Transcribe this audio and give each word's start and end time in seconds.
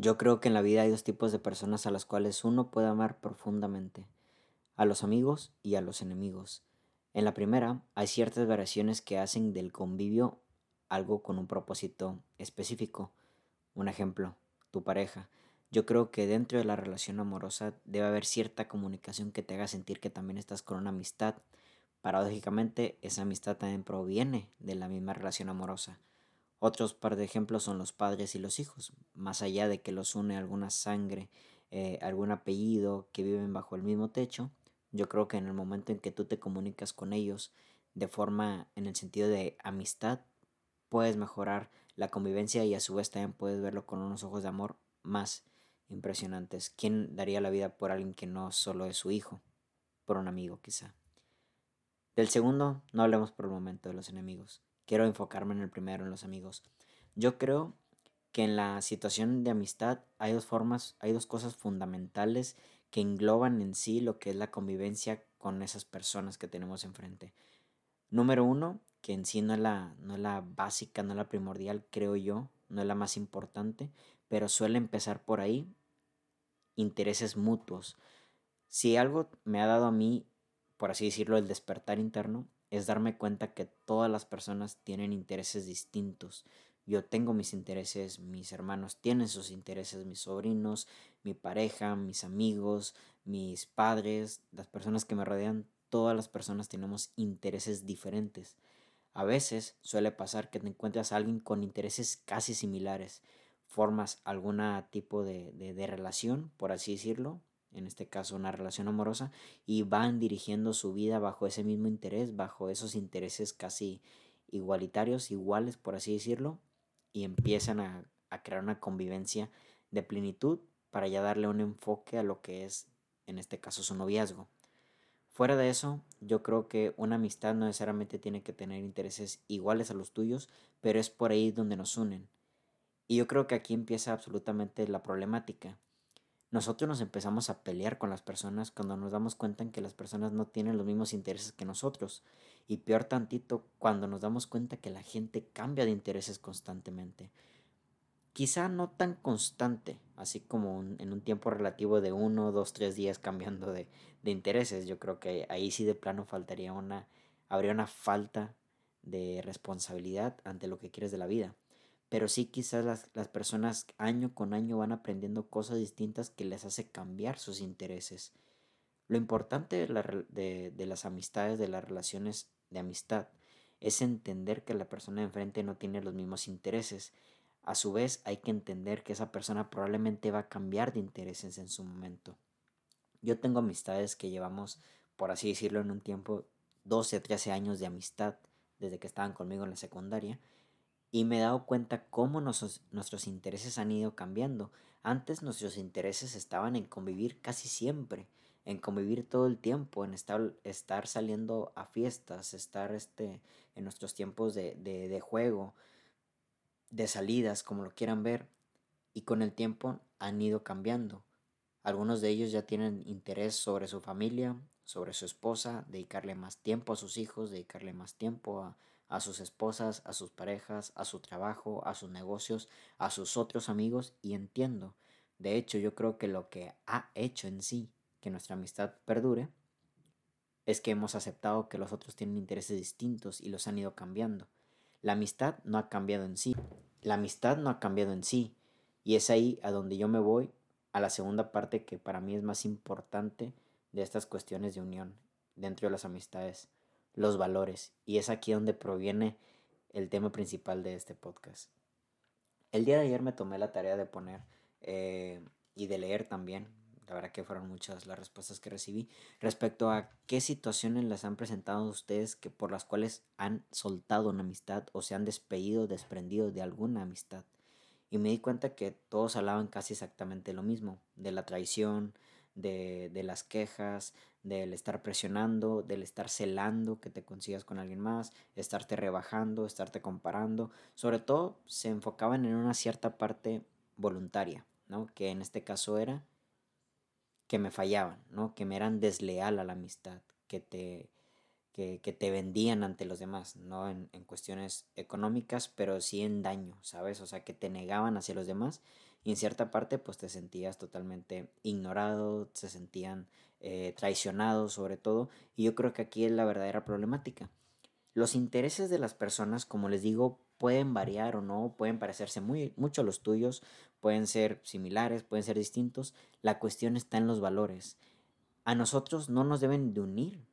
Yo 0.00 0.16
creo 0.16 0.38
que 0.38 0.46
en 0.46 0.54
la 0.54 0.62
vida 0.62 0.82
hay 0.82 0.90
dos 0.92 1.02
tipos 1.02 1.32
de 1.32 1.40
personas 1.40 1.84
a 1.84 1.90
las 1.90 2.04
cuales 2.04 2.44
uno 2.44 2.70
puede 2.70 2.86
amar 2.86 3.18
profundamente, 3.18 4.06
a 4.76 4.84
los 4.84 5.02
amigos 5.02 5.50
y 5.64 5.74
a 5.74 5.80
los 5.80 6.02
enemigos. 6.02 6.62
En 7.14 7.24
la 7.24 7.34
primera 7.34 7.82
hay 7.96 8.06
ciertas 8.06 8.46
variaciones 8.46 9.02
que 9.02 9.18
hacen 9.18 9.52
del 9.52 9.72
convivio 9.72 10.38
algo 10.88 11.24
con 11.24 11.36
un 11.36 11.48
propósito 11.48 12.20
específico. 12.38 13.10
Un 13.74 13.88
ejemplo, 13.88 14.36
tu 14.70 14.84
pareja. 14.84 15.28
Yo 15.72 15.84
creo 15.84 16.12
que 16.12 16.28
dentro 16.28 16.60
de 16.60 16.64
la 16.64 16.76
relación 16.76 17.18
amorosa 17.18 17.74
debe 17.84 18.06
haber 18.06 18.24
cierta 18.24 18.68
comunicación 18.68 19.32
que 19.32 19.42
te 19.42 19.56
haga 19.56 19.66
sentir 19.66 19.98
que 19.98 20.10
también 20.10 20.38
estás 20.38 20.62
con 20.62 20.78
una 20.78 20.90
amistad. 20.90 21.34
Paradójicamente, 22.02 22.98
esa 23.02 23.22
amistad 23.22 23.56
también 23.56 23.82
proviene 23.82 24.48
de 24.60 24.76
la 24.76 24.86
misma 24.86 25.12
relación 25.12 25.48
amorosa. 25.48 25.98
Otros 26.60 26.92
par 26.92 27.14
de 27.14 27.24
ejemplos 27.24 27.62
son 27.62 27.78
los 27.78 27.92
padres 27.92 28.34
y 28.34 28.40
los 28.40 28.58
hijos, 28.58 28.92
más 29.14 29.42
allá 29.42 29.68
de 29.68 29.80
que 29.80 29.92
los 29.92 30.16
une 30.16 30.36
alguna 30.36 30.70
sangre, 30.70 31.30
eh, 31.70 31.98
algún 32.02 32.32
apellido, 32.32 33.08
que 33.12 33.22
viven 33.22 33.52
bajo 33.52 33.76
el 33.76 33.82
mismo 33.82 34.10
techo, 34.10 34.50
yo 34.90 35.08
creo 35.08 35.28
que 35.28 35.36
en 35.36 35.46
el 35.46 35.52
momento 35.52 35.92
en 35.92 36.00
que 36.00 36.10
tú 36.10 36.24
te 36.24 36.40
comunicas 36.40 36.92
con 36.92 37.12
ellos 37.12 37.52
de 37.94 38.08
forma 38.08 38.66
en 38.74 38.86
el 38.86 38.96
sentido 38.96 39.28
de 39.28 39.56
amistad, 39.62 40.20
puedes 40.88 41.16
mejorar 41.16 41.70
la 41.94 42.08
convivencia 42.08 42.64
y 42.64 42.74
a 42.74 42.80
su 42.80 42.94
vez 42.94 43.10
también 43.10 43.32
puedes 43.34 43.60
verlo 43.60 43.86
con 43.86 44.00
unos 44.00 44.24
ojos 44.24 44.42
de 44.42 44.48
amor 44.48 44.76
más 45.02 45.44
impresionantes. 45.88 46.70
¿Quién 46.70 47.14
daría 47.14 47.40
la 47.40 47.50
vida 47.50 47.76
por 47.76 47.92
alguien 47.92 48.14
que 48.14 48.26
no 48.26 48.50
solo 48.50 48.86
es 48.86 48.96
su 48.96 49.10
hijo? 49.10 49.40
Por 50.04 50.16
un 50.16 50.26
amigo 50.26 50.60
quizá. 50.60 50.94
Del 52.16 52.28
segundo, 52.28 52.82
no 52.92 53.02
hablemos 53.02 53.30
por 53.30 53.44
el 53.44 53.52
momento 53.52 53.88
de 53.88 53.94
los 53.94 54.08
enemigos 54.08 54.62
quiero 54.88 55.04
enfocarme 55.04 55.54
en 55.54 55.60
el 55.60 55.68
primero, 55.68 56.04
en 56.04 56.10
los 56.10 56.24
amigos. 56.24 56.64
Yo 57.14 57.36
creo 57.36 57.74
que 58.32 58.42
en 58.42 58.56
la 58.56 58.80
situación 58.80 59.44
de 59.44 59.50
amistad 59.50 60.00
hay 60.18 60.32
dos 60.32 60.46
formas, 60.46 60.96
hay 60.98 61.12
dos 61.12 61.26
cosas 61.26 61.54
fundamentales 61.54 62.56
que 62.90 63.02
engloban 63.02 63.60
en 63.60 63.74
sí 63.74 64.00
lo 64.00 64.18
que 64.18 64.30
es 64.30 64.36
la 64.36 64.50
convivencia 64.50 65.22
con 65.36 65.62
esas 65.62 65.84
personas 65.84 66.38
que 66.38 66.48
tenemos 66.48 66.84
enfrente. 66.84 67.34
Número 68.10 68.44
uno, 68.44 68.80
que 69.02 69.12
en 69.12 69.26
sí 69.26 69.42
no 69.42 69.52
es 69.52 69.60
la, 69.60 69.94
no 70.00 70.14
es 70.14 70.20
la 70.20 70.42
básica, 70.56 71.02
no 71.02 71.12
es 71.12 71.18
la 71.18 71.28
primordial, 71.28 71.84
creo 71.90 72.16
yo, 72.16 72.48
no 72.70 72.80
es 72.80 72.86
la 72.86 72.94
más 72.94 73.18
importante, 73.18 73.90
pero 74.28 74.48
suele 74.48 74.78
empezar 74.78 75.22
por 75.22 75.40
ahí, 75.40 75.68
intereses 76.76 77.36
mutuos. 77.36 77.98
Si 78.68 78.96
algo 78.96 79.28
me 79.44 79.60
ha 79.60 79.66
dado 79.66 79.84
a 79.84 79.92
mí, 79.92 80.24
por 80.78 80.90
así 80.90 81.04
decirlo, 81.04 81.36
el 81.36 81.46
despertar 81.46 81.98
interno, 81.98 82.46
es 82.70 82.86
darme 82.86 83.16
cuenta 83.16 83.54
que 83.54 83.66
todas 83.66 84.10
las 84.10 84.24
personas 84.24 84.76
tienen 84.84 85.12
intereses 85.12 85.66
distintos. 85.66 86.44
Yo 86.86 87.04
tengo 87.04 87.34
mis 87.34 87.52
intereses, 87.52 88.18
mis 88.18 88.52
hermanos 88.52 88.96
tienen 88.96 89.28
sus 89.28 89.50
intereses, 89.50 90.06
mis 90.06 90.20
sobrinos, 90.20 90.88
mi 91.22 91.34
pareja, 91.34 91.96
mis 91.96 92.24
amigos, 92.24 92.94
mis 93.24 93.66
padres, 93.66 94.40
las 94.52 94.66
personas 94.66 95.04
que 95.04 95.14
me 95.14 95.24
rodean, 95.24 95.66
todas 95.90 96.16
las 96.16 96.28
personas 96.28 96.68
tenemos 96.68 97.10
intereses 97.16 97.86
diferentes. 97.86 98.56
A 99.12 99.24
veces 99.24 99.76
suele 99.82 100.12
pasar 100.12 100.50
que 100.50 100.60
te 100.60 100.68
encuentras 100.68 101.12
a 101.12 101.16
alguien 101.16 101.40
con 101.40 101.62
intereses 101.62 102.22
casi 102.24 102.54
similares, 102.54 103.20
formas 103.66 104.20
algún 104.24 104.62
tipo 104.90 105.24
de, 105.24 105.52
de, 105.52 105.74
de 105.74 105.86
relación, 105.86 106.50
por 106.56 106.72
así 106.72 106.92
decirlo, 106.92 107.40
en 107.72 107.86
este 107.86 108.06
caso 108.06 108.36
una 108.36 108.52
relación 108.52 108.88
amorosa, 108.88 109.30
y 109.66 109.82
van 109.82 110.18
dirigiendo 110.18 110.72
su 110.72 110.92
vida 110.92 111.18
bajo 111.18 111.46
ese 111.46 111.64
mismo 111.64 111.88
interés, 111.88 112.36
bajo 112.36 112.70
esos 112.70 112.94
intereses 112.94 113.52
casi 113.52 114.00
igualitarios, 114.50 115.30
iguales 115.30 115.76
por 115.76 115.94
así 115.94 116.12
decirlo, 116.12 116.58
y 117.12 117.24
empiezan 117.24 117.80
a, 117.80 118.04
crear 118.42 118.62
una 118.62 118.78
convivencia 118.78 119.50
de 119.90 120.02
plenitud 120.02 120.60
para 120.90 121.08
ya 121.08 121.22
darle 121.22 121.48
un 121.48 121.60
enfoque 121.60 122.18
a 122.18 122.22
lo 122.22 122.42
que 122.42 122.64
es, 122.64 122.86
en 123.26 123.38
este 123.38 123.58
caso, 123.58 123.82
su 123.82 123.94
noviazgo. 123.94 124.48
Fuera 125.28 125.56
de 125.56 125.70
eso, 125.70 126.02
yo 126.20 126.42
creo 126.42 126.68
que 126.68 126.94
una 126.96 127.16
amistad 127.16 127.54
no 127.54 127.66
necesariamente 127.66 128.18
tiene 128.18 128.42
que 128.42 128.52
tener 128.52 128.80
intereses 128.80 129.42
iguales 129.48 129.90
a 129.90 129.94
los 129.94 130.12
tuyos, 130.12 130.48
pero 130.80 131.00
es 131.00 131.10
por 131.10 131.30
ahí 131.30 131.52
donde 131.52 131.76
nos 131.76 131.96
unen. 131.96 132.28
Y 133.06 133.16
yo 133.16 133.26
creo 133.26 133.46
que 133.46 133.54
aquí 133.54 133.72
empieza 133.72 134.12
absolutamente 134.12 134.86
la 134.88 135.02
problemática 135.02 135.78
nosotros 136.50 136.88
nos 136.88 137.00
empezamos 137.02 137.50
a 137.50 137.62
pelear 137.62 137.98
con 137.98 138.08
las 138.08 138.22
personas 138.22 138.70
cuando 138.70 138.96
nos 138.96 139.12
damos 139.12 139.34
cuenta 139.34 139.62
en 139.62 139.70
que 139.70 139.82
las 139.82 139.92
personas 139.92 140.32
no 140.32 140.46
tienen 140.46 140.78
los 140.78 140.86
mismos 140.86 141.12
intereses 141.12 141.52
que 141.52 141.66
nosotros. 141.66 142.22
Y 142.66 142.78
peor 142.78 143.04
tantito 143.04 143.66
cuando 143.78 144.06
nos 144.08 144.20
damos 144.20 144.46
cuenta 144.46 144.78
que 144.78 144.90
la 144.90 145.02
gente 145.02 145.46
cambia 145.52 145.84
de 145.84 145.90
intereses 145.90 146.38
constantemente. 146.38 147.30
Quizá 148.32 148.68
no 148.68 148.88
tan 148.88 149.14
constante, 149.14 149.98
así 150.16 150.40
como 150.40 150.82
en 150.82 151.12
un 151.12 151.20
tiempo 151.20 151.50
relativo 151.50 152.00
de 152.00 152.12
uno, 152.12 152.52
dos, 152.52 152.72
tres 152.72 152.94
días 152.94 153.18
cambiando 153.18 153.72
de, 153.72 153.86
de 154.22 154.30
intereses. 154.30 154.86
Yo 154.86 154.98
creo 154.98 155.20
que 155.20 155.46
ahí 155.50 155.70
sí 155.70 155.84
de 155.84 155.94
plano 155.94 156.24
faltaría 156.24 156.72
una, 156.72 157.08
habría 157.50 157.72
una 157.72 157.86
falta 157.86 158.54
de 159.02 159.42
responsabilidad 159.44 160.36
ante 160.44 160.66
lo 160.66 160.78
que 160.78 160.90
quieres 160.90 161.10
de 161.10 161.18
la 161.18 161.26
vida 161.26 161.54
pero 162.08 162.28
sí 162.28 162.46
quizás 162.46 162.84
las, 163.14 163.28
personas 163.28 163.86
año 163.98 164.34
con 164.34 164.54
año 164.54 164.78
van 164.78 164.92
aprendiendo 164.92 165.48
cosas 165.48 165.78
distintas 165.78 166.30
que 166.30 166.44
les 166.44 166.64
hace 166.64 166.88
cambiar 166.88 167.38
sus 167.38 167.60
intereses. 167.60 168.32
Lo 169.08 169.16
importante 169.16 169.86
de, 169.86 170.72
de, 170.74 170.86
las 170.86 171.04
amistades, 171.04 171.58
de 171.58 171.68
las 171.68 171.84
relaciones 171.84 172.50
de 172.70 172.78
amistad, 172.78 173.28
es 173.80 174.02
entender 174.02 174.64
que 174.64 174.74
la 174.74 174.88
persona 174.88 175.20
de 175.20 175.26
enfrente 175.26 175.62
no 175.62 175.76
tiene 175.76 176.02
los 176.02 176.14
mismos 176.14 176.48
intereses. 176.48 177.12
A 177.62 177.74
su 177.74 177.92
vez, 177.92 178.22
hay 178.24 178.38
que 178.38 178.50
entender 178.50 179.02
que 179.02 179.12
esa 179.12 179.30
persona 179.30 179.70
probablemente 179.70 180.30
va 180.30 180.40
a 180.40 180.48
cambiar 180.48 180.92
de 180.92 181.00
intereses 181.00 181.58
en 181.58 181.68
su 181.68 181.84
momento. 181.84 182.36
Yo 183.20 183.38
tengo 183.38 183.58
amistades 183.58 184.16
que 184.16 184.30
llevamos, 184.30 184.80
por 185.16 185.30
así 185.30 185.48
decirlo, 185.48 185.80
en 185.80 185.90
un 185.90 186.00
tiempo 186.00 186.46
12, 186.84 187.20
13 187.20 187.52
años 187.52 187.78
de 187.78 187.86
amistad, 187.86 188.36
desde 188.78 188.98
que 188.98 189.06
estaban 189.06 189.32
conmigo 189.32 189.64
en 189.64 189.70
la 189.70 189.76
secundaria, 189.76 190.38
y 191.10 191.24
me 191.24 191.38
he 191.38 191.40
dado 191.40 191.64
cuenta 191.64 192.04
cómo 192.10 192.40
nuestros 192.40 193.26
intereses 193.26 193.78
han 193.78 193.92
ido 193.92 194.14
cambiando. 194.14 194.70
Antes 195.02 195.42
nuestros 195.42 195.76
intereses 195.76 196.34
estaban 196.34 196.76
en 196.76 196.84
convivir 196.84 197.40
casi 197.40 197.68
siempre, 197.68 198.26
en 198.64 198.78
convivir 198.78 199.26
todo 199.26 199.46
el 199.46 199.58
tiempo, 199.58 200.04
en 200.04 200.12
estar, 200.12 200.52
estar 200.64 201.06
saliendo 201.06 201.72
a 201.74 201.86
fiestas, 201.86 202.52
estar 202.52 202.94
este, 202.94 203.40
en 203.74 203.84
nuestros 203.84 204.14
tiempos 204.14 204.54
de, 204.54 204.74
de, 204.74 205.08
de 205.08 205.20
juego, 205.20 205.74
de 206.90 207.06
salidas, 207.06 207.62
como 207.62 207.84
lo 207.84 207.90
quieran 207.90 208.22
ver. 208.22 208.46
Y 209.14 209.22
con 209.22 209.40
el 209.40 209.52
tiempo 209.52 210.00
han 210.18 210.42
ido 210.42 210.62
cambiando. 210.62 211.22
Algunos 211.82 212.20
de 212.20 212.28
ellos 212.28 212.52
ya 212.52 212.62
tienen 212.62 213.02
interés 213.06 213.54
sobre 213.54 213.86
su 213.86 214.02
familia, 214.02 214.56
sobre 214.88 215.12
su 215.12 215.26
esposa, 215.26 215.84
dedicarle 215.88 216.34
más 216.34 216.56
tiempo 216.56 216.94
a 216.94 216.96
sus 216.96 217.18
hijos, 217.18 217.50
dedicarle 217.50 217.92
más 217.92 218.14
tiempo 218.14 218.62
a, 218.62 218.78
a 219.08 219.20
sus 219.20 219.38
esposas, 219.38 220.00
a 220.06 220.14
sus 220.14 220.30
parejas, 220.30 220.92
a 220.94 221.04
su 221.04 221.20
trabajo, 221.20 221.86
a 221.86 221.94
sus 221.94 222.08
negocios, 222.08 222.70
a 222.96 223.10
sus 223.10 223.36
otros 223.36 223.68
amigos 223.68 224.14
y 224.22 224.32
entiendo. 224.32 224.94
De 225.36 225.56
hecho, 225.56 225.76
yo 225.76 225.94
creo 225.94 226.16
que 226.16 226.26
lo 226.26 226.48
que 226.48 226.72
ha 226.86 227.10
hecho 227.14 227.48
en 227.48 227.60
sí 227.60 227.90
que 228.22 228.30
nuestra 228.30 228.54
amistad 228.54 228.94
perdure 229.04 229.50
es 230.64 230.80
que 230.80 230.92
hemos 230.92 231.14
aceptado 231.14 231.68
que 231.68 231.76
los 231.76 231.92
otros 231.92 232.16
tienen 232.16 232.38
intereses 232.38 232.78
distintos 232.78 233.42
y 233.42 233.50
los 233.50 233.68
han 233.68 233.76
ido 233.76 233.94
cambiando. 233.94 234.48
La 235.02 235.12
amistad 235.12 235.56
no 235.64 235.76
ha 235.76 235.90
cambiado 235.90 236.24
en 236.24 236.38
sí. 236.38 236.56
La 237.02 237.14
amistad 237.14 237.58
no 237.58 237.68
ha 237.68 237.78
cambiado 237.78 238.14
en 238.14 238.24
sí. 238.24 238.56
Y 239.04 239.16
es 239.16 239.28
ahí 239.28 239.60
a 239.62 239.70
donde 239.70 239.98
yo 239.98 240.08
me 240.08 240.18
voy 240.18 240.50
a 240.92 241.00
la 241.00 241.10
segunda 241.10 241.52
parte 241.52 241.84
que 241.84 241.98
para 241.98 242.22
mí 242.22 242.34
es 242.34 242.42
más 242.42 242.64
importante 242.64 243.52
de 243.92 244.02
estas 244.02 244.26
cuestiones 244.26 244.74
de 244.74 244.80
unión 244.80 245.14
dentro 245.56 245.88
de 245.88 245.92
las 245.92 246.04
amistades 246.04 246.68
los 247.14 247.36
valores. 247.36 247.92
Y 248.06 248.18
es 248.18 248.30
aquí 248.30 248.52
donde 248.52 248.74
proviene 248.74 249.36
el 249.90 250.08
tema 250.08 250.30
principal 250.32 250.82
de 250.82 250.94
este 250.94 251.14
podcast. 251.14 251.70
El 252.70 252.84
día 252.84 252.96
de 252.96 253.06
ayer 253.06 253.22
me 253.22 253.32
tomé 253.32 253.58
la 253.58 253.72
tarea 253.72 253.96
de 253.96 254.06
poner 254.06 254.40
eh, 254.82 255.42
y 255.74 255.86
de 255.86 255.98
leer 255.98 256.28
también, 256.28 256.68
la 257.06 257.14
verdad 257.14 257.32
que 257.32 257.44
fueron 257.44 257.68
muchas 257.68 258.06
las 258.06 258.18
respuestas 258.18 258.60
que 258.60 258.70
recibí, 258.70 259.08
respecto 259.40 259.90
a 259.90 260.10
qué 260.26 260.40
situaciones 260.40 261.04
les 261.04 261.24
han 261.24 261.36
presentado 261.36 261.84
ustedes 261.84 262.36
que 262.36 262.50
por 262.50 262.70
las 262.70 262.84
cuales 262.84 263.22
han 263.36 263.64
soltado 263.72 264.28
una 264.28 264.42
amistad 264.42 264.84
o 264.92 265.02
se 265.02 265.14
han 265.14 265.24
despedido, 265.24 265.86
desprendido 265.86 266.50
de 266.50 266.62
alguna 266.62 267.02
amistad. 267.02 267.44
Y 268.10 268.18
me 268.18 268.28
di 268.28 268.38
cuenta 268.38 268.74
que 268.74 268.92
todos 268.92 269.36
hablaban 269.36 269.66
casi 269.66 269.94
exactamente 269.94 270.52
lo 270.52 270.62
mismo, 270.62 270.98
de 271.16 271.32
la 271.32 271.44
traición, 271.46 272.14
de, 272.60 273.10
de 273.12 273.22
las 273.22 273.44
quejas, 273.44 274.14
del 274.42 274.72
estar 274.72 275.02
presionando, 275.02 275.82
del 275.82 276.02
estar 276.02 276.28
celando 276.28 277.00
que 277.00 277.10
te 277.10 277.24
consigas 277.24 277.64
con 277.64 277.78
alguien 277.78 278.00
más, 278.00 278.32
estarte 278.56 278.96
rebajando, 278.96 279.66
estarte 279.66 280.00
comparando. 280.00 280.70
Sobre 280.94 281.18
todo 281.18 281.56
se 281.66 281.88
enfocaban 281.88 282.44
en 282.44 282.54
una 282.54 282.74
cierta 282.74 283.16
parte 283.16 283.62
voluntaria, 283.96 284.64
¿no? 284.88 285.06
Que 285.14 285.30
en 285.30 285.42
este 285.42 285.62
caso 285.62 285.98
era 285.98 286.22
que 287.46 287.58
me 287.58 287.70
fallaban, 287.70 288.18
¿no? 288.30 288.54
Que 288.54 288.64
me 288.64 288.76
eran 288.76 289.00
desleal 289.00 289.58
a 289.58 289.64
la 289.64 289.72
amistad, 289.74 290.20
que 290.46 290.60
te 290.60 291.08
que, 292.02 292.12
te 292.12 292.32
vendían 292.32 292.82
ante 292.82 293.04
los 293.04 293.20
demás, 293.20 293.54
no 293.54 293.88
en, 293.88 294.08
en, 294.12 294.24
cuestiones 294.24 294.84
económicas, 294.96 295.68
pero 295.68 296.00
sí 296.00 296.22
en 296.22 296.42
daño, 296.42 296.76
¿sabes? 296.82 297.20
O 297.20 297.26
sea, 297.26 297.44
que 297.44 297.54
te 297.54 297.70
negaban 297.70 298.16
hacia 298.16 298.34
los 298.34 298.48
demás 298.48 298.80
y 299.28 299.32
en 299.32 299.36
cierta 299.36 299.70
parte 299.70 299.98
pues 299.98 300.16
te 300.16 300.30
sentías 300.30 300.78
totalmente 300.78 301.50
ignorado, 301.62 302.48
se 302.54 302.70
sentían 302.70 303.26
eh, 303.60 303.92
traicionados 303.94 304.72
sobre 304.72 304.96
todo 304.96 305.28
y 305.54 305.64
yo 305.64 305.74
creo 305.74 305.92
que 305.92 306.00
aquí 306.00 306.24
es 306.24 306.32
la 306.32 306.46
verdadera 306.46 306.86
problemática. 306.86 307.50
Los 308.14 308.34
intereses 308.34 308.88
de 308.88 308.98
las 308.98 309.12
personas, 309.12 309.66
como 309.66 309.90
les 309.90 310.00
digo, 310.00 310.38
pueden 310.56 310.94
variar 310.94 311.36
o 311.36 311.42
no, 311.42 311.74
pueden 311.76 311.98
parecerse 311.98 312.40
muy, 312.40 312.72
mucho 312.76 313.02
a 313.02 313.04
los 313.04 313.20
tuyos, 313.20 313.62
pueden 314.00 314.26
ser 314.26 314.62
similares, 314.62 315.24
pueden 315.24 315.44
ser 315.44 315.58
distintos. 315.58 316.14
La 316.40 316.58
cuestión 316.58 316.96
está 316.96 317.18
en 317.18 317.26
los 317.26 317.38
valores. 317.38 317.98
A 318.64 318.74
nosotros 318.74 319.28
no 319.28 319.44
nos 319.44 319.60
deben 319.60 319.92
de 319.92 320.00
unir 320.00 320.47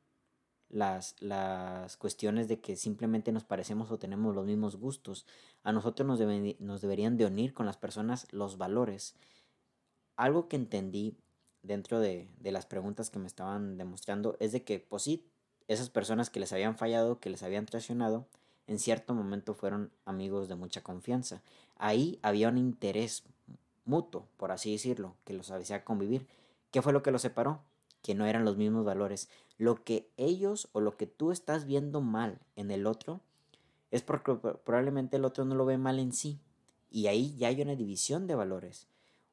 las, 0.68 1.14
las 1.20 1.96
cuestiones 1.96 2.48
de 2.48 2.60
que 2.60 2.76
simplemente 2.76 3.32
nos 3.32 3.44
parecemos 3.44 3.90
o 3.90 3.98
tenemos 3.98 4.34
los 4.34 4.46
mismos 4.46 4.76
gustos. 4.76 5.26
A 5.62 5.72
nosotros 5.72 6.06
nos, 6.06 6.20
nos 6.60 6.80
deberían 6.80 7.16
de 7.16 7.26
unir 7.26 7.54
con 7.54 7.66
las 7.66 7.76
personas 7.76 8.26
los 8.32 8.58
valores. 8.58 9.14
Algo 10.16 10.48
que 10.48 10.56
entendí 10.56 11.16
dentro 11.62 12.00
de, 12.00 12.28
de, 12.38 12.52
las 12.52 12.66
preguntas 12.66 13.10
que 13.10 13.18
me 13.18 13.26
estaban 13.26 13.76
demostrando 13.76 14.36
es 14.40 14.52
de 14.52 14.62
que, 14.62 14.78
pues 14.78 15.02
sí, 15.02 15.24
esas 15.68 15.90
personas 15.90 16.30
que 16.30 16.40
les 16.40 16.52
habían 16.52 16.76
fallado, 16.76 17.18
que 17.18 17.30
les 17.30 17.42
habían 17.42 17.66
traicionado, 17.66 18.26
en 18.66 18.78
cierto 18.78 19.14
momento 19.14 19.54
fueron 19.54 19.90
amigos 20.04 20.48
de 20.48 20.54
mucha 20.56 20.82
confianza. 20.82 21.42
Ahí 21.76 22.18
había 22.22 22.48
un 22.48 22.58
interés 22.58 23.24
mutuo, 23.84 24.26
por 24.36 24.52
así 24.52 24.72
decirlo, 24.72 25.14
que 25.24 25.34
los 25.34 25.50
hacía 25.50 25.84
convivir. 25.84 26.26
¿Qué 26.70 26.82
fue 26.82 26.92
lo 26.92 27.02
que 27.02 27.10
los 27.10 27.22
separó? 27.22 27.60
Que 28.02 28.14
no 28.14 28.26
eran 28.26 28.44
los 28.44 28.56
mismos 28.56 28.84
valores. 28.84 29.28
Lo 29.58 29.84
que 29.84 30.10
ellos 30.16 30.68
o 30.72 30.80
lo 30.80 30.96
que 30.96 31.06
tú 31.06 31.32
estás 31.32 31.66
viendo 31.66 32.00
mal 32.00 32.38
en 32.56 32.70
el 32.70 32.86
otro 32.86 33.20
es 33.90 34.02
porque 34.02 34.34
probablemente 34.34 35.16
el 35.16 35.24
otro 35.24 35.44
no 35.44 35.54
lo 35.54 35.64
ve 35.64 35.78
mal 35.78 35.98
en 35.98 36.12
sí. 36.12 36.40
Y 36.90 37.06
ahí 37.06 37.34
ya 37.36 37.48
hay 37.48 37.62
una 37.62 37.74
división 37.74 38.26
de 38.26 38.34
valores. 38.34 38.86